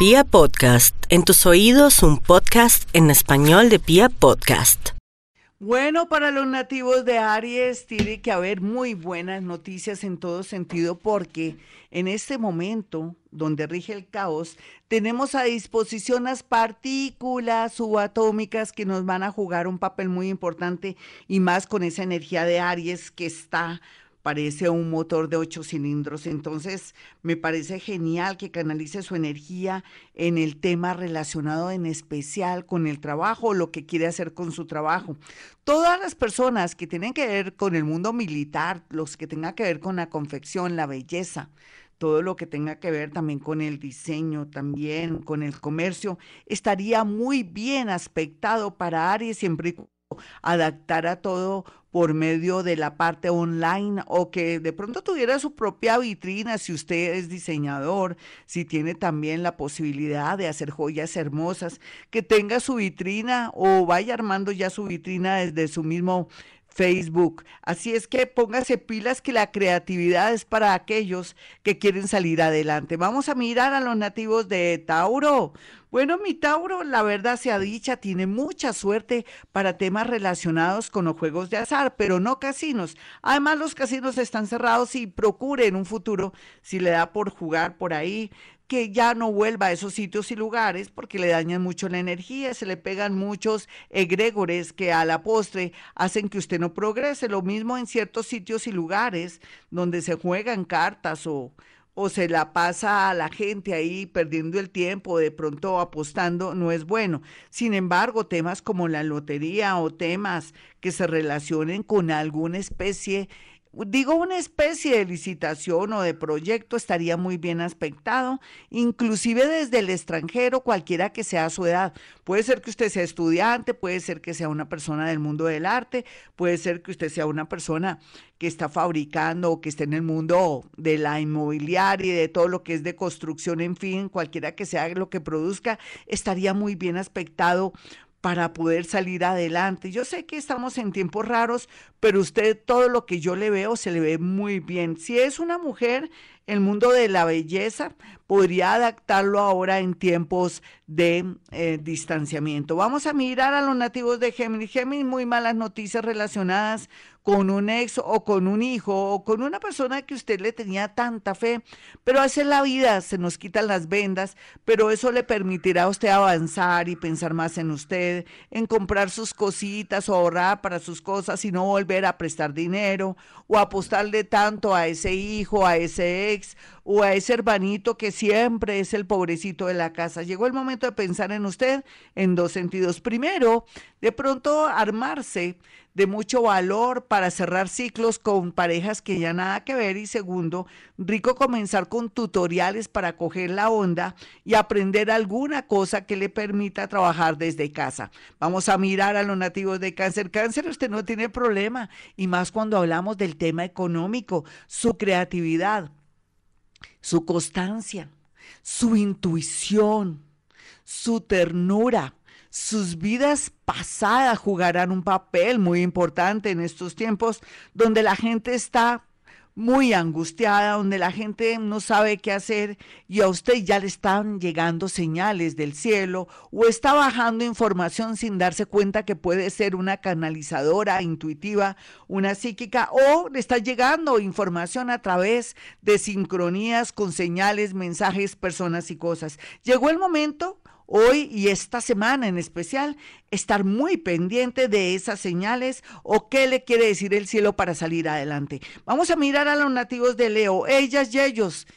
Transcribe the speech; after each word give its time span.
Pia 0.00 0.24
Podcast, 0.24 0.96
en 1.10 1.24
tus 1.24 1.44
oídos 1.44 2.02
un 2.02 2.16
podcast 2.16 2.88
en 2.94 3.10
español 3.10 3.68
de 3.68 3.78
Pia 3.78 4.08
Podcast. 4.08 4.92
Bueno, 5.58 6.08
para 6.08 6.30
los 6.30 6.46
nativos 6.46 7.04
de 7.04 7.18
Aries 7.18 7.84
tiene 7.84 8.22
que 8.22 8.32
haber 8.32 8.62
muy 8.62 8.94
buenas 8.94 9.42
noticias 9.42 10.02
en 10.02 10.16
todo 10.16 10.42
sentido 10.42 10.98
porque 10.98 11.58
en 11.90 12.08
este 12.08 12.38
momento 12.38 13.14
donde 13.30 13.66
rige 13.66 13.92
el 13.92 14.08
caos, 14.08 14.56
tenemos 14.88 15.34
a 15.34 15.42
disposición 15.42 16.24
las 16.24 16.42
partículas 16.42 17.74
subatómicas 17.74 18.72
que 18.72 18.86
nos 18.86 19.04
van 19.04 19.22
a 19.22 19.30
jugar 19.30 19.66
un 19.66 19.78
papel 19.78 20.08
muy 20.08 20.30
importante 20.30 20.96
y 21.28 21.40
más 21.40 21.66
con 21.66 21.82
esa 21.82 22.04
energía 22.04 22.46
de 22.46 22.58
Aries 22.58 23.10
que 23.10 23.26
está 23.26 23.82
parece 24.22 24.68
un 24.68 24.90
motor 24.90 25.28
de 25.28 25.36
ocho 25.36 25.62
cilindros. 25.62 26.26
Entonces, 26.26 26.94
me 27.22 27.36
parece 27.36 27.80
genial 27.80 28.36
que 28.36 28.50
canalice 28.50 29.02
su 29.02 29.14
energía 29.14 29.84
en 30.14 30.38
el 30.38 30.56
tema 30.56 30.94
relacionado 30.94 31.70
en 31.70 31.86
especial 31.86 32.66
con 32.66 32.86
el 32.86 33.00
trabajo, 33.00 33.54
lo 33.54 33.70
que 33.70 33.86
quiere 33.86 34.06
hacer 34.06 34.34
con 34.34 34.52
su 34.52 34.66
trabajo. 34.66 35.16
Todas 35.64 35.98
las 36.00 36.14
personas 36.14 36.74
que 36.74 36.86
tienen 36.86 37.12
que 37.12 37.26
ver 37.26 37.54
con 37.56 37.74
el 37.74 37.84
mundo 37.84 38.12
militar, 38.12 38.84
los 38.90 39.16
que 39.16 39.26
tengan 39.26 39.54
que 39.54 39.62
ver 39.62 39.80
con 39.80 39.96
la 39.96 40.10
confección, 40.10 40.76
la 40.76 40.86
belleza, 40.86 41.50
todo 41.98 42.22
lo 42.22 42.34
que 42.34 42.46
tenga 42.46 42.76
que 42.80 42.90
ver 42.90 43.10
también 43.10 43.38
con 43.38 43.60
el 43.60 43.78
diseño, 43.78 44.48
también 44.48 45.18
con 45.18 45.42
el 45.42 45.60
comercio, 45.60 46.18
estaría 46.46 47.04
muy 47.04 47.42
bien 47.42 47.90
aspectado 47.90 48.76
para 48.76 49.12
Aries 49.12 49.36
siempre 49.36 49.70
y 49.70 49.76
adaptar 50.42 51.06
a 51.06 51.20
todo 51.20 51.64
por 51.90 52.14
medio 52.14 52.62
de 52.62 52.76
la 52.76 52.96
parte 52.96 53.30
online 53.30 54.02
o 54.06 54.30
que 54.30 54.60
de 54.60 54.72
pronto 54.72 55.02
tuviera 55.02 55.38
su 55.38 55.54
propia 55.54 55.98
vitrina 55.98 56.58
si 56.58 56.72
usted 56.72 57.14
es 57.14 57.28
diseñador, 57.28 58.16
si 58.46 58.64
tiene 58.64 58.94
también 58.94 59.42
la 59.42 59.56
posibilidad 59.56 60.38
de 60.38 60.48
hacer 60.48 60.70
joyas 60.70 61.16
hermosas, 61.16 61.80
que 62.10 62.22
tenga 62.22 62.60
su 62.60 62.76
vitrina 62.76 63.50
o 63.54 63.86
vaya 63.86 64.14
armando 64.14 64.52
ya 64.52 64.70
su 64.70 64.84
vitrina 64.84 65.36
desde 65.36 65.68
su 65.68 65.82
mismo 65.82 66.28
Facebook. 66.70 67.44
Así 67.62 67.94
es 67.94 68.06
que 68.06 68.26
póngase 68.26 68.78
pilas 68.78 69.20
que 69.20 69.32
la 69.32 69.50
creatividad 69.50 70.32
es 70.32 70.44
para 70.44 70.74
aquellos 70.74 71.36
que 71.62 71.78
quieren 71.78 72.08
salir 72.08 72.40
adelante. 72.40 72.96
Vamos 72.96 73.28
a 73.28 73.34
mirar 73.34 73.74
a 73.74 73.80
los 73.80 73.96
nativos 73.96 74.48
de 74.48 74.78
Tauro. 74.78 75.52
Bueno, 75.90 76.18
mi 76.18 76.34
Tauro, 76.34 76.84
la 76.84 77.02
verdad 77.02 77.36
sea 77.36 77.58
dicha, 77.58 77.96
tiene 77.96 78.28
mucha 78.28 78.72
suerte 78.72 79.26
para 79.50 79.76
temas 79.76 80.06
relacionados 80.06 80.88
con 80.88 81.04
los 81.04 81.18
juegos 81.18 81.50
de 81.50 81.56
azar, 81.56 81.96
pero 81.96 82.20
no 82.20 82.38
casinos. 82.38 82.96
Además, 83.22 83.58
los 83.58 83.74
casinos 83.74 84.16
están 84.16 84.46
cerrados 84.46 84.94
y 84.94 85.08
procure 85.08 85.66
en 85.66 85.74
un 85.74 85.84
futuro, 85.84 86.32
si 86.62 86.78
le 86.78 86.90
da 86.90 87.12
por 87.12 87.30
jugar 87.30 87.76
por 87.76 87.92
ahí, 87.92 88.30
que 88.68 88.92
ya 88.92 89.14
no 89.14 89.32
vuelva 89.32 89.66
a 89.66 89.72
esos 89.72 89.94
sitios 89.94 90.30
y 90.30 90.36
lugares 90.36 90.90
porque 90.90 91.18
le 91.18 91.26
dañan 91.26 91.60
mucho 91.60 91.88
la 91.88 91.98
energía, 91.98 92.54
se 92.54 92.66
le 92.66 92.76
pegan 92.76 93.16
muchos 93.16 93.68
egregores 93.88 94.72
que 94.72 94.92
a 94.92 95.04
la 95.04 95.24
postre 95.24 95.72
hacen 95.96 96.28
que 96.28 96.38
usted 96.38 96.60
no 96.60 96.72
progrese. 96.72 97.28
Lo 97.28 97.42
mismo 97.42 97.76
en 97.76 97.88
ciertos 97.88 98.28
sitios 98.28 98.68
y 98.68 98.72
lugares 98.72 99.40
donde 99.70 100.02
se 100.02 100.14
juegan 100.14 100.64
cartas 100.64 101.26
o, 101.26 101.52
o 101.94 102.08
se 102.08 102.28
la 102.28 102.52
pasa 102.52 103.10
a 103.10 103.14
la 103.14 103.28
gente 103.28 103.74
ahí 103.74 104.06
perdiendo 104.06 104.58
el 104.58 104.70
tiempo, 104.70 105.18
de 105.18 105.30
pronto 105.30 105.80
apostando, 105.80 106.54
no 106.54 106.72
es 106.72 106.84
bueno. 106.84 107.22
Sin 107.50 107.74
embargo, 107.74 108.26
temas 108.26 108.62
como 108.62 108.88
la 108.88 109.02
lotería 109.02 109.76
o 109.76 109.90
temas 109.90 110.54
que 110.80 110.92
se 110.92 111.06
relacionen 111.06 111.82
con 111.82 112.10
alguna 112.10 112.58
especie 112.58 113.28
digo 113.72 114.14
una 114.14 114.36
especie 114.36 114.98
de 114.98 115.04
licitación 115.04 115.92
o 115.92 116.02
de 116.02 116.14
proyecto 116.14 116.76
estaría 116.76 117.16
muy 117.16 117.36
bien 117.36 117.60
aspectado, 117.60 118.40
inclusive 118.68 119.46
desde 119.46 119.78
el 119.78 119.90
extranjero, 119.90 120.60
cualquiera 120.62 121.12
que 121.12 121.22
sea 121.22 121.50
su 121.50 121.66
edad. 121.66 121.92
Puede 122.24 122.42
ser 122.42 122.60
que 122.62 122.70
usted 122.70 122.88
sea 122.88 123.02
estudiante, 123.02 123.74
puede 123.74 124.00
ser 124.00 124.20
que 124.20 124.34
sea 124.34 124.48
una 124.48 124.68
persona 124.68 125.08
del 125.08 125.20
mundo 125.20 125.44
del 125.44 125.66
arte, 125.66 126.04
puede 126.36 126.58
ser 126.58 126.82
que 126.82 126.90
usted 126.90 127.08
sea 127.10 127.26
una 127.26 127.48
persona 127.48 128.00
que 128.38 128.46
está 128.46 128.68
fabricando 128.68 129.52
o 129.52 129.60
que 129.60 129.68
esté 129.68 129.84
en 129.84 129.92
el 129.92 130.02
mundo 130.02 130.64
de 130.76 130.98
la 130.98 131.20
inmobiliaria 131.20 132.12
y 132.12 132.16
de 132.16 132.28
todo 132.28 132.48
lo 132.48 132.62
que 132.62 132.74
es 132.74 132.82
de 132.82 132.96
construcción, 132.96 133.60
en 133.60 133.76
fin, 133.76 134.08
cualquiera 134.08 134.54
que 134.54 134.66
sea 134.66 134.88
lo 134.88 135.10
que 135.10 135.20
produzca, 135.20 135.78
estaría 136.06 136.54
muy 136.54 136.74
bien 136.74 136.96
aspectado 136.96 137.72
para 138.20 138.52
poder 138.52 138.84
salir 138.84 139.24
adelante. 139.24 139.90
Yo 139.90 140.04
sé 140.04 140.26
que 140.26 140.36
estamos 140.36 140.78
en 140.78 140.92
tiempos 140.92 141.26
raros, 141.26 141.68
pero 142.00 142.20
usted 142.20 142.58
todo 142.62 142.88
lo 142.88 143.06
que 143.06 143.20
yo 143.20 143.36
le 143.36 143.50
veo 143.50 143.76
se 143.76 143.90
le 143.90 144.00
ve 144.00 144.18
muy 144.18 144.60
bien. 144.60 144.96
Si 144.96 145.18
es 145.18 145.38
una 145.38 145.58
mujer, 145.58 146.10
el 146.50 146.60
mundo 146.60 146.90
de 146.90 147.08
la 147.08 147.24
belleza 147.24 147.94
podría 148.26 148.74
adaptarlo 148.74 149.40
ahora 149.40 149.80
en 149.80 149.94
tiempos 149.94 150.62
de 150.86 151.36
eh, 151.50 151.78
distanciamiento. 151.82 152.76
Vamos 152.76 153.06
a 153.06 153.12
mirar 153.12 153.54
a 153.54 153.62
los 153.62 153.76
nativos 153.76 154.20
de 154.20 154.32
Géminis. 154.32 154.70
Géminis, 154.70 155.04
muy 155.04 155.26
malas 155.26 155.54
noticias 155.54 156.04
relacionadas 156.04 156.88
con 157.22 157.50
un 157.50 157.68
ex 157.68 157.98
o 157.98 158.24
con 158.24 158.46
un 158.46 158.62
hijo 158.62 159.12
o 159.12 159.24
con 159.24 159.42
una 159.42 159.60
persona 159.60 160.02
que 160.02 160.14
usted 160.14 160.40
le 160.40 160.52
tenía 160.52 160.94
tanta 160.94 161.34
fe, 161.34 161.62
pero 162.02 162.20
hace 162.20 162.44
la 162.44 162.62
vida, 162.62 163.00
se 163.02 163.18
nos 163.18 163.36
quitan 163.36 163.66
las 163.66 163.88
vendas, 163.88 164.36
pero 164.64 164.90
eso 164.90 165.12
le 165.12 165.22
permitirá 165.22 165.84
a 165.84 165.88
usted 165.88 166.08
avanzar 166.08 166.88
y 166.88 166.96
pensar 166.96 167.34
más 167.34 167.58
en 167.58 167.70
usted, 167.70 168.26
en 168.50 168.66
comprar 168.66 169.10
sus 169.10 169.34
cositas 169.34 170.08
o 170.08 170.14
ahorrar 170.14 170.60
para 170.62 170.78
sus 170.78 171.02
cosas 171.02 171.44
y 171.44 171.52
no 171.52 171.66
volver 171.66 172.06
a 172.06 172.16
prestar 172.16 172.54
dinero 172.54 173.16
o 173.46 173.58
apostarle 173.58 174.24
tanto 174.24 174.74
a 174.74 174.86
ese 174.86 175.12
hijo, 175.12 175.66
a 175.66 175.76
ese 175.76 176.32
ex 176.32 176.39
o 176.84 177.02
a 177.02 177.14
ese 177.14 177.34
hermanito 177.34 177.96
que 177.96 178.12
siempre 178.12 178.80
es 178.80 178.94
el 178.94 179.06
pobrecito 179.06 179.66
de 179.66 179.74
la 179.74 179.92
casa. 179.92 180.22
Llegó 180.22 180.46
el 180.46 180.52
momento 180.52 180.86
de 180.86 180.92
pensar 180.92 181.32
en 181.32 181.46
usted 181.46 181.84
en 182.14 182.34
dos 182.34 182.52
sentidos. 182.52 183.00
Primero, 183.00 183.64
de 184.00 184.12
pronto 184.12 184.66
armarse 184.66 185.56
de 185.94 186.06
mucho 186.06 186.42
valor 186.42 187.06
para 187.06 187.30
cerrar 187.30 187.68
ciclos 187.68 188.18
con 188.18 188.52
parejas 188.52 189.02
que 189.02 189.18
ya 189.18 189.32
nada 189.32 189.64
que 189.64 189.74
ver 189.74 189.96
y 189.96 190.06
segundo, 190.06 190.66
rico 190.98 191.34
comenzar 191.34 191.88
con 191.88 192.10
tutoriales 192.10 192.88
para 192.88 193.16
coger 193.16 193.50
la 193.50 193.70
onda 193.70 194.14
y 194.44 194.54
aprender 194.54 195.10
alguna 195.10 195.66
cosa 195.66 196.06
que 196.06 196.16
le 196.16 196.28
permita 196.28 196.88
trabajar 196.88 197.36
desde 197.38 197.72
casa. 197.72 198.10
Vamos 198.38 198.68
a 198.68 198.78
mirar 198.78 199.16
a 199.16 199.22
los 199.22 199.36
nativos 199.36 199.80
de 199.80 199.94
cáncer. 199.94 200.30
Cáncer 200.30 200.68
usted 200.68 200.90
no 200.90 201.04
tiene 201.04 201.28
problema 201.28 201.90
y 202.16 202.28
más 202.28 202.52
cuando 202.52 202.78
hablamos 202.78 203.16
del 203.16 203.36
tema 203.36 203.64
económico, 203.64 204.44
su 204.66 204.96
creatividad, 204.96 205.90
su 207.00 207.24
constancia, 207.24 208.10
su 208.62 208.96
intuición, 208.96 210.22
su 210.84 211.20
ternura. 211.20 212.14
Sus 212.52 212.98
vidas 212.98 213.52
pasadas 213.64 214.36
jugarán 214.36 214.90
un 214.90 215.04
papel 215.04 215.60
muy 215.60 215.82
importante 215.82 216.50
en 216.50 216.60
estos 216.60 216.96
tiempos 216.96 217.40
donde 217.74 218.02
la 218.02 218.16
gente 218.16 218.54
está 218.54 219.04
muy 219.54 219.92
angustiada, 219.92 220.74
donde 220.74 220.98
la 220.98 221.12
gente 221.12 221.58
no 221.58 221.80
sabe 221.80 222.18
qué 222.18 222.32
hacer 222.32 222.78
y 223.08 223.20
a 223.20 223.28
usted 223.28 223.54
ya 223.64 223.78
le 223.78 223.86
están 223.86 224.40
llegando 224.40 224.88
señales 224.88 225.56
del 225.56 225.74
cielo 225.74 226.28
o 226.50 226.66
está 226.66 226.92
bajando 226.92 227.44
información 227.44 228.16
sin 228.16 228.38
darse 228.38 228.66
cuenta 228.66 229.04
que 229.04 229.16
puede 229.16 229.50
ser 229.50 229.74
una 229.74 229.96
canalizadora 229.96 231.02
intuitiva, 231.02 231.76
una 232.08 232.34
psíquica 232.34 232.88
o 232.92 233.28
le 233.28 233.38
está 233.38 233.58
llegando 233.58 234.20
información 234.20 234.90
a 234.90 235.02
través 235.02 235.56
de 235.82 235.98
sincronías 235.98 236.92
con 236.92 237.12
señales, 237.12 237.74
mensajes, 237.74 238.36
personas 238.36 238.90
y 238.90 238.96
cosas. 238.96 239.38
Llegó 239.62 239.90
el 239.90 239.98
momento 239.98 240.59
hoy 240.90 241.30
y 241.32 241.48
esta 241.48 241.80
semana 241.80 242.26
en 242.26 242.36
especial, 242.36 242.96
estar 243.30 243.64
muy 243.64 243.96
pendiente 243.96 244.66
de 244.66 244.96
esas 244.96 245.20
señales 245.20 245.84
o 246.02 246.28
qué 246.28 246.48
le 246.48 246.64
quiere 246.64 246.86
decir 246.86 247.14
el 247.14 247.28
cielo 247.28 247.54
para 247.54 247.74
salir 247.74 248.08
adelante. 248.08 248.60
Vamos 248.84 249.10
a 249.10 249.16
mirar 249.16 249.46
a 249.46 249.54
los 249.54 249.70
nativos 249.70 250.16
de 250.16 250.30
Leo, 250.30 250.66
ellas 250.66 251.14
y 251.14 251.20
ellos, 251.20 251.68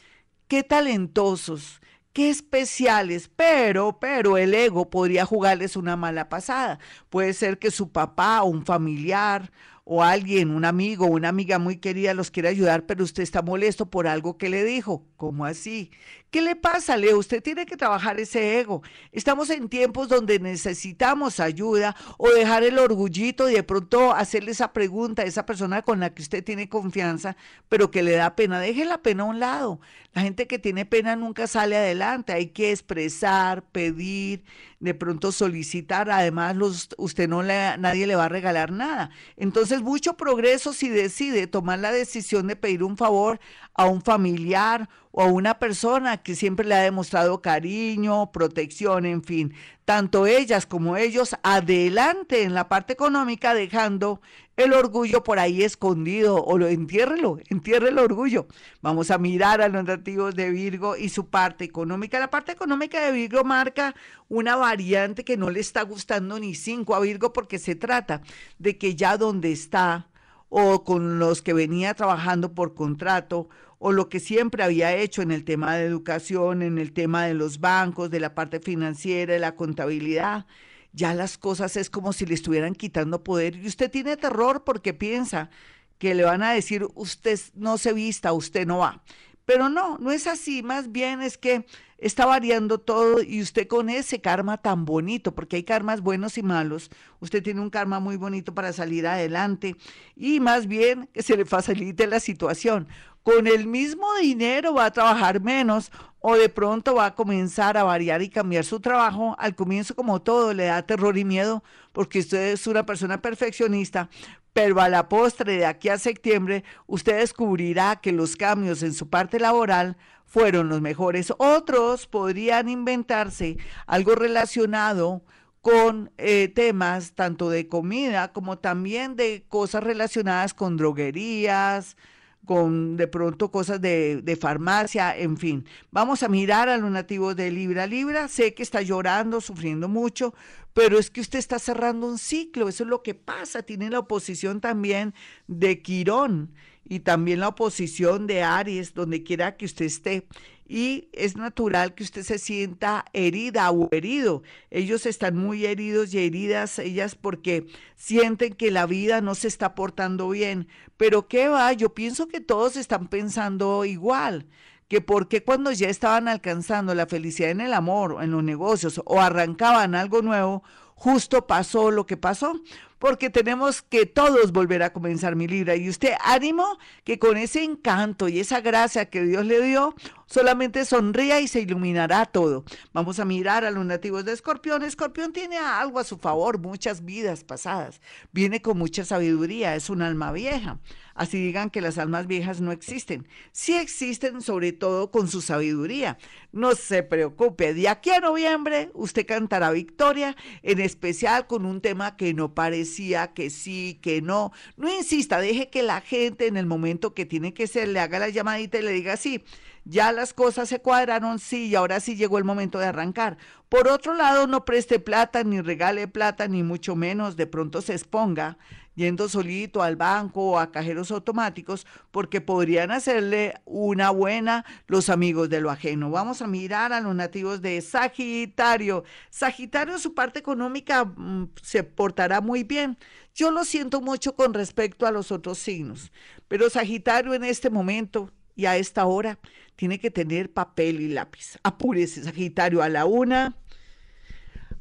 qué 0.48 0.64
talentosos, 0.64 1.80
qué 2.12 2.28
especiales, 2.28 3.30
pero, 3.34 3.98
pero 4.00 4.36
el 4.36 4.52
ego 4.52 4.90
podría 4.90 5.24
jugarles 5.24 5.76
una 5.76 5.96
mala 5.96 6.28
pasada. 6.28 6.80
Puede 7.08 7.34
ser 7.34 7.60
que 7.60 7.70
su 7.70 7.92
papá 7.92 8.42
o 8.42 8.46
un 8.46 8.66
familiar 8.66 9.52
o 9.84 10.02
alguien, 10.02 10.50
un 10.50 10.64
amigo 10.64 11.06
una 11.06 11.28
amiga 11.28 11.58
muy 11.58 11.76
querida 11.76 12.14
los 12.14 12.30
quiere 12.30 12.48
ayudar, 12.48 12.86
pero 12.86 13.04
usted 13.04 13.22
está 13.22 13.42
molesto 13.42 13.86
por 13.90 14.06
algo 14.06 14.38
que 14.38 14.48
le 14.48 14.64
dijo. 14.64 15.06
¿Cómo 15.16 15.44
así? 15.44 15.90
¿Qué 16.34 16.42
le 16.42 16.56
pasa, 16.56 16.96
Leo? 16.96 17.16
Usted 17.16 17.40
tiene 17.40 17.64
que 17.64 17.76
trabajar 17.76 18.18
ese 18.18 18.58
ego. 18.58 18.82
Estamos 19.12 19.50
en 19.50 19.68
tiempos 19.68 20.08
donde 20.08 20.40
necesitamos 20.40 21.38
ayuda 21.38 21.94
o 22.18 22.28
dejar 22.28 22.64
el 22.64 22.76
orgullito 22.76 23.48
y 23.48 23.54
de 23.54 23.62
pronto 23.62 24.12
hacerle 24.12 24.50
esa 24.50 24.72
pregunta 24.72 25.22
a 25.22 25.26
esa 25.26 25.46
persona 25.46 25.82
con 25.82 26.00
la 26.00 26.12
que 26.12 26.22
usted 26.22 26.42
tiene 26.42 26.68
confianza, 26.68 27.36
pero 27.68 27.92
que 27.92 28.02
le 28.02 28.16
da 28.16 28.34
pena. 28.34 28.58
Deje 28.58 28.84
la 28.84 28.98
pena 28.98 29.22
a 29.22 29.26
un 29.26 29.38
lado. 29.38 29.78
La 30.12 30.22
gente 30.22 30.48
que 30.48 30.58
tiene 30.58 30.84
pena 30.84 31.14
nunca 31.14 31.46
sale 31.46 31.76
adelante. 31.76 32.32
Hay 32.32 32.48
que 32.48 32.72
expresar, 32.72 33.62
pedir, 33.62 34.42
de 34.80 34.94
pronto 34.94 35.32
solicitar. 35.32 36.10
Además, 36.10 36.56
usted 36.98 37.28
no 37.28 37.44
le, 37.44 37.78
nadie 37.78 38.08
le 38.08 38.16
va 38.16 38.24
a 38.24 38.28
regalar 38.28 38.70
nada. 38.70 39.10
Entonces, 39.36 39.82
mucho 39.82 40.16
progreso 40.16 40.72
si 40.72 40.88
decide 40.88 41.46
tomar 41.46 41.78
la 41.78 41.92
decisión 41.92 42.48
de 42.48 42.56
pedir 42.56 42.82
un 42.82 42.96
favor 42.96 43.40
a 43.74 43.86
un 43.86 44.02
familiar 44.02 44.88
o 45.10 45.22
a 45.22 45.26
una 45.26 45.58
persona 45.58 46.22
que 46.22 46.34
siempre 46.34 46.66
le 46.66 46.74
ha 46.74 46.80
demostrado 46.80 47.40
cariño, 47.40 48.32
protección, 48.32 49.06
en 49.06 49.22
fin, 49.22 49.54
tanto 49.84 50.26
ellas 50.26 50.66
como 50.66 50.96
ellos 50.96 51.36
adelante 51.42 52.42
en 52.42 52.54
la 52.54 52.68
parte 52.68 52.92
económica 52.92 53.54
dejando 53.54 54.20
el 54.56 54.72
orgullo 54.72 55.22
por 55.24 55.38
ahí 55.38 55.62
escondido 55.62 56.42
o 56.42 56.58
lo 56.58 56.68
entiérrelo, 56.68 57.38
entierre 57.48 57.88
el 57.88 57.98
orgullo. 57.98 58.46
Vamos 58.82 59.10
a 59.10 59.18
mirar 59.18 59.60
a 59.60 59.68
los 59.68 59.84
nativos 59.84 60.34
de 60.34 60.50
Virgo 60.50 60.96
y 60.96 61.08
su 61.08 61.28
parte 61.28 61.64
económica. 61.64 62.18
La 62.18 62.30
parte 62.30 62.52
económica 62.52 63.00
de 63.00 63.12
Virgo 63.12 63.44
marca 63.44 63.94
una 64.28 64.56
variante 64.56 65.24
que 65.24 65.36
no 65.36 65.50
le 65.50 65.60
está 65.60 65.82
gustando 65.82 66.38
ni 66.38 66.54
cinco 66.54 66.94
a 66.94 67.00
Virgo 67.00 67.32
porque 67.32 67.58
se 67.58 67.74
trata 67.74 68.22
de 68.58 68.78
que 68.78 68.94
ya 68.94 69.16
donde 69.16 69.52
está 69.52 70.08
o 70.56 70.84
con 70.84 71.18
los 71.18 71.42
que 71.42 71.52
venía 71.52 71.94
trabajando 71.94 72.54
por 72.54 72.74
contrato 72.74 73.48
o 73.80 73.90
lo 73.90 74.08
que 74.08 74.20
siempre 74.20 74.62
había 74.62 74.94
hecho 74.94 75.20
en 75.20 75.32
el 75.32 75.44
tema 75.44 75.74
de 75.74 75.84
educación, 75.84 76.62
en 76.62 76.78
el 76.78 76.92
tema 76.92 77.26
de 77.26 77.34
los 77.34 77.58
bancos, 77.58 78.08
de 78.08 78.20
la 78.20 78.36
parte 78.36 78.60
financiera, 78.60 79.32
de 79.32 79.40
la 79.40 79.56
contabilidad, 79.56 80.46
ya 80.92 81.12
las 81.12 81.38
cosas 81.38 81.76
es 81.76 81.90
como 81.90 82.12
si 82.12 82.24
le 82.24 82.34
estuvieran 82.34 82.76
quitando 82.76 83.24
poder 83.24 83.56
y 83.56 83.66
usted 83.66 83.90
tiene 83.90 84.16
terror 84.16 84.62
porque 84.62 84.94
piensa 84.94 85.50
que 85.98 86.14
le 86.14 86.22
van 86.22 86.44
a 86.44 86.52
decir 86.52 86.86
usted 86.94 87.40
no 87.56 87.76
se 87.76 87.92
vista, 87.92 88.32
usted 88.32 88.64
no 88.64 88.78
va. 88.78 89.02
Pero 89.44 89.68
no, 89.68 89.98
no 89.98 90.10
es 90.10 90.26
así, 90.26 90.62
más 90.62 90.90
bien 90.90 91.20
es 91.20 91.36
que 91.36 91.66
está 91.98 92.26
variando 92.26 92.78
todo 92.78 93.22
y 93.22 93.40
usted 93.40 93.66
con 93.66 93.88
ese 93.88 94.20
karma 94.20 94.58
tan 94.58 94.84
bonito, 94.84 95.34
porque 95.34 95.56
hay 95.56 95.64
karmas 95.64 96.00
buenos 96.00 96.38
y 96.38 96.42
malos, 96.42 96.90
usted 97.20 97.42
tiene 97.42 97.60
un 97.60 97.70
karma 97.70 98.00
muy 98.00 98.16
bonito 98.16 98.54
para 98.54 98.72
salir 98.72 99.06
adelante 99.06 99.76
y 100.16 100.40
más 100.40 100.66
bien 100.66 101.08
que 101.12 101.22
se 101.22 101.36
le 101.36 101.44
facilite 101.44 102.06
la 102.06 102.20
situación. 102.20 102.88
Con 103.22 103.46
el 103.46 103.66
mismo 103.66 104.06
dinero 104.20 104.74
va 104.74 104.84
a 104.84 104.92
trabajar 104.92 105.40
menos 105.40 105.90
o 106.20 106.36
de 106.36 106.50
pronto 106.50 106.94
va 106.94 107.06
a 107.06 107.14
comenzar 107.14 107.78
a 107.78 107.82
variar 107.82 108.20
y 108.20 108.28
cambiar 108.28 108.66
su 108.66 108.80
trabajo. 108.80 109.34
Al 109.38 109.54
comienzo, 109.54 109.94
como 109.94 110.20
todo, 110.20 110.52
le 110.52 110.66
da 110.66 110.82
terror 110.82 111.16
y 111.16 111.24
miedo 111.24 111.64
porque 111.92 112.18
usted 112.18 112.52
es 112.52 112.66
una 112.66 112.84
persona 112.84 113.22
perfeccionista, 113.22 114.10
pero 114.54 114.80
a 114.80 114.88
la 114.88 115.08
postre, 115.08 115.58
de 115.58 115.66
aquí 115.66 115.90
a 115.90 115.98
septiembre, 115.98 116.64
usted 116.86 117.18
descubrirá 117.18 117.96
que 117.96 118.12
los 118.12 118.36
cambios 118.36 118.82
en 118.82 118.94
su 118.94 119.10
parte 119.10 119.38
laboral 119.40 119.98
fueron 120.24 120.68
los 120.68 120.80
mejores. 120.80 121.34
Otros 121.38 122.06
podrían 122.06 122.68
inventarse 122.68 123.58
algo 123.86 124.14
relacionado 124.14 125.22
con 125.60 126.12
eh, 126.18 126.48
temas 126.54 127.14
tanto 127.14 127.50
de 127.50 127.68
comida 127.68 128.32
como 128.32 128.58
también 128.58 129.16
de 129.16 129.44
cosas 129.48 129.82
relacionadas 129.82 130.54
con 130.54 130.76
droguerías, 130.76 131.96
con 132.44 132.96
de 132.96 133.08
pronto 133.08 133.50
cosas 133.50 133.80
de, 133.80 134.20
de, 134.22 134.36
farmacia, 134.36 135.16
en 135.16 135.36
fin. 135.36 135.64
Vamos 135.90 136.22
a 136.22 136.28
mirar 136.28 136.68
a 136.68 136.76
los 136.76 136.90
nativos 136.90 137.36
de 137.36 137.50
Libra. 137.50 137.86
Libra, 137.86 138.28
sé 138.28 138.54
que 138.54 138.62
está 138.62 138.82
llorando, 138.82 139.40
sufriendo 139.40 139.88
mucho, 139.88 140.34
pero 140.72 140.98
es 140.98 141.10
que 141.10 141.20
usted 141.20 141.38
está 141.38 141.58
cerrando 141.58 142.06
un 142.06 142.18
ciclo, 142.18 142.68
eso 142.68 142.82
es 142.84 142.88
lo 142.88 143.02
que 143.02 143.14
pasa. 143.14 143.62
Tiene 143.62 143.90
la 143.90 144.00
oposición 144.00 144.60
también 144.60 145.14
de 145.46 145.80
Quirón 145.80 146.50
y 146.84 147.00
también 147.00 147.40
la 147.40 147.48
oposición 147.48 148.26
de 148.26 148.42
Aries, 148.42 148.94
donde 148.94 149.22
quiera 149.22 149.56
que 149.56 149.64
usted 149.64 149.86
esté. 149.86 150.26
Y 150.66 151.08
es 151.12 151.36
natural 151.36 151.94
que 151.94 152.04
usted 152.04 152.22
se 152.22 152.38
sienta 152.38 153.04
herida 153.12 153.70
o 153.70 153.88
herido. 153.92 154.42
Ellos 154.70 155.04
están 155.04 155.36
muy 155.36 155.66
heridos 155.66 156.14
y 156.14 156.18
heridas, 156.24 156.78
ellas, 156.78 157.14
porque 157.14 157.66
sienten 157.96 158.54
que 158.54 158.70
la 158.70 158.86
vida 158.86 159.20
no 159.20 159.34
se 159.34 159.48
está 159.48 159.74
portando 159.74 160.30
bien. 160.30 160.68
Pero 160.96 161.28
¿qué 161.28 161.48
va? 161.48 161.72
Yo 161.74 161.94
pienso 161.94 162.28
que 162.28 162.40
todos 162.40 162.76
están 162.76 163.08
pensando 163.08 163.84
igual 163.84 164.46
que 164.88 165.00
porque 165.00 165.42
cuando 165.42 165.72
ya 165.72 165.88
estaban 165.88 166.28
alcanzando 166.28 166.94
la 166.94 167.06
felicidad 167.06 167.50
en 167.50 167.60
el 167.60 167.72
amor 167.72 168.18
en 168.22 168.30
los 168.30 168.44
negocios 168.44 169.00
o 169.06 169.20
arrancaban 169.20 169.94
algo 169.94 170.22
nuevo, 170.22 170.62
justo 170.94 171.46
pasó 171.46 171.90
lo 171.90 172.06
que 172.06 172.16
pasó 172.16 172.60
porque 173.04 173.28
tenemos 173.28 173.82
que 173.82 174.06
todos 174.06 174.50
volver 174.50 174.82
a 174.82 174.94
comenzar 174.94 175.36
mi 175.36 175.46
libra. 175.46 175.76
Y 175.76 175.90
usted, 175.90 176.14
ánimo, 176.24 176.78
que 177.04 177.18
con 177.18 177.36
ese 177.36 177.62
encanto 177.62 178.28
y 178.28 178.40
esa 178.40 178.62
gracia 178.62 179.10
que 179.10 179.22
Dios 179.22 179.44
le 179.44 179.60
dio, 179.60 179.94
solamente 180.24 180.86
sonría 180.86 181.38
y 181.38 181.46
se 181.46 181.60
iluminará 181.60 182.24
todo. 182.24 182.64
Vamos 182.94 183.20
a 183.20 183.26
mirar 183.26 183.66
a 183.66 183.70
los 183.70 183.84
nativos 183.84 184.24
de 184.24 184.32
Escorpión. 184.32 184.82
Escorpión 184.82 185.34
tiene 185.34 185.58
algo 185.58 185.98
a 185.98 186.04
su 186.04 186.16
favor, 186.16 186.58
muchas 186.58 187.04
vidas 187.04 187.44
pasadas. 187.44 188.00
Viene 188.32 188.62
con 188.62 188.78
mucha 188.78 189.04
sabiduría, 189.04 189.76
es 189.76 189.90
un 189.90 190.00
alma 190.00 190.32
vieja 190.32 190.78
así 191.14 191.38
digan 191.38 191.70
que 191.70 191.80
las 191.80 191.98
almas 191.98 192.26
viejas 192.26 192.60
no 192.60 192.72
existen. 192.72 193.26
Sí 193.52 193.74
existen, 193.74 194.42
sobre 194.42 194.72
todo 194.72 195.10
con 195.10 195.28
su 195.28 195.40
sabiduría. 195.40 196.18
No 196.52 196.74
se 196.74 197.02
preocupe, 197.02 197.74
de 197.74 197.88
aquí 197.88 198.10
a 198.10 198.20
noviembre 198.20 198.90
usted 198.94 199.26
cantará 199.26 199.70
victoria, 199.70 200.36
en 200.62 200.80
especial 200.80 201.46
con 201.46 201.64
un 201.64 201.80
tema 201.80 202.16
que 202.16 202.34
no 202.34 202.54
parecía 202.94 203.32
que 203.34 203.50
sí, 203.50 203.98
que 204.02 204.22
no. 204.22 204.52
No 204.76 204.88
insista, 204.88 205.40
deje 205.40 205.68
que 205.68 205.82
la 205.82 206.00
gente 206.00 206.46
en 206.46 206.56
el 206.56 206.66
momento 206.66 207.12
que 207.12 207.26
tiene 207.26 207.52
que 207.52 207.66
ser 207.66 207.88
le 207.88 207.98
haga 208.00 208.18
la 208.18 208.28
llamadita 208.28 208.78
y 208.78 208.82
le 208.82 208.92
diga 208.92 209.16
sí 209.16 209.42
ya 209.84 210.12
las 210.12 210.32
cosas 210.32 210.68
se 210.68 210.80
cuadraron, 210.80 211.38
sí, 211.38 211.66
y 211.66 211.74
ahora 211.74 212.00
sí 212.00 212.16
llegó 212.16 212.38
el 212.38 212.44
momento 212.44 212.78
de 212.78 212.86
arrancar. 212.86 213.36
Por 213.68 213.88
otro 213.88 214.14
lado, 214.14 214.46
no 214.46 214.64
preste 214.64 214.98
plata, 214.98 215.44
ni 215.44 215.60
regale 215.60 216.08
plata, 216.08 216.48
ni 216.48 216.62
mucho 216.62 216.96
menos 216.96 217.36
de 217.36 217.46
pronto 217.46 217.82
se 217.82 217.92
exponga 217.92 218.56
yendo 218.94 219.28
solito 219.28 219.82
al 219.82 219.96
banco 219.96 220.52
o 220.52 220.58
a 220.58 220.70
cajeros 220.70 221.10
automáticos, 221.10 221.86
porque 222.10 222.40
podrían 222.40 222.90
hacerle 222.90 223.54
una 223.64 224.10
buena 224.10 224.64
los 224.86 225.08
amigos 225.08 225.48
de 225.50 225.60
lo 225.60 225.70
ajeno. 225.70 226.10
Vamos 226.10 226.42
a 226.42 226.46
mirar 226.46 226.92
a 226.92 227.00
los 227.00 227.14
nativos 227.14 227.60
de 227.62 227.80
Sagitario. 227.80 229.04
Sagitario, 229.30 229.98
su 229.98 230.14
parte 230.14 230.38
económica 230.38 231.04
mm, 231.04 231.50
se 231.62 231.82
portará 231.82 232.40
muy 232.40 232.64
bien. 232.64 232.96
Yo 233.34 233.50
lo 233.50 233.64
siento 233.64 234.00
mucho 234.00 234.36
con 234.36 234.54
respecto 234.54 235.06
a 235.06 235.10
los 235.10 235.32
otros 235.32 235.58
signos, 235.58 236.12
pero 236.48 236.70
Sagitario 236.70 237.34
en 237.34 237.44
este 237.44 237.70
momento 237.70 238.30
y 238.56 238.66
a 238.66 238.76
esta 238.76 239.04
hora 239.06 239.38
tiene 239.76 239.98
que 239.98 240.10
tener 240.10 240.52
papel 240.52 241.00
y 241.00 241.08
lápiz. 241.08 241.58
Apúrese, 241.62 242.22
Sagitario, 242.22 242.82
a 242.82 242.88
la 242.88 243.06
una, 243.06 243.56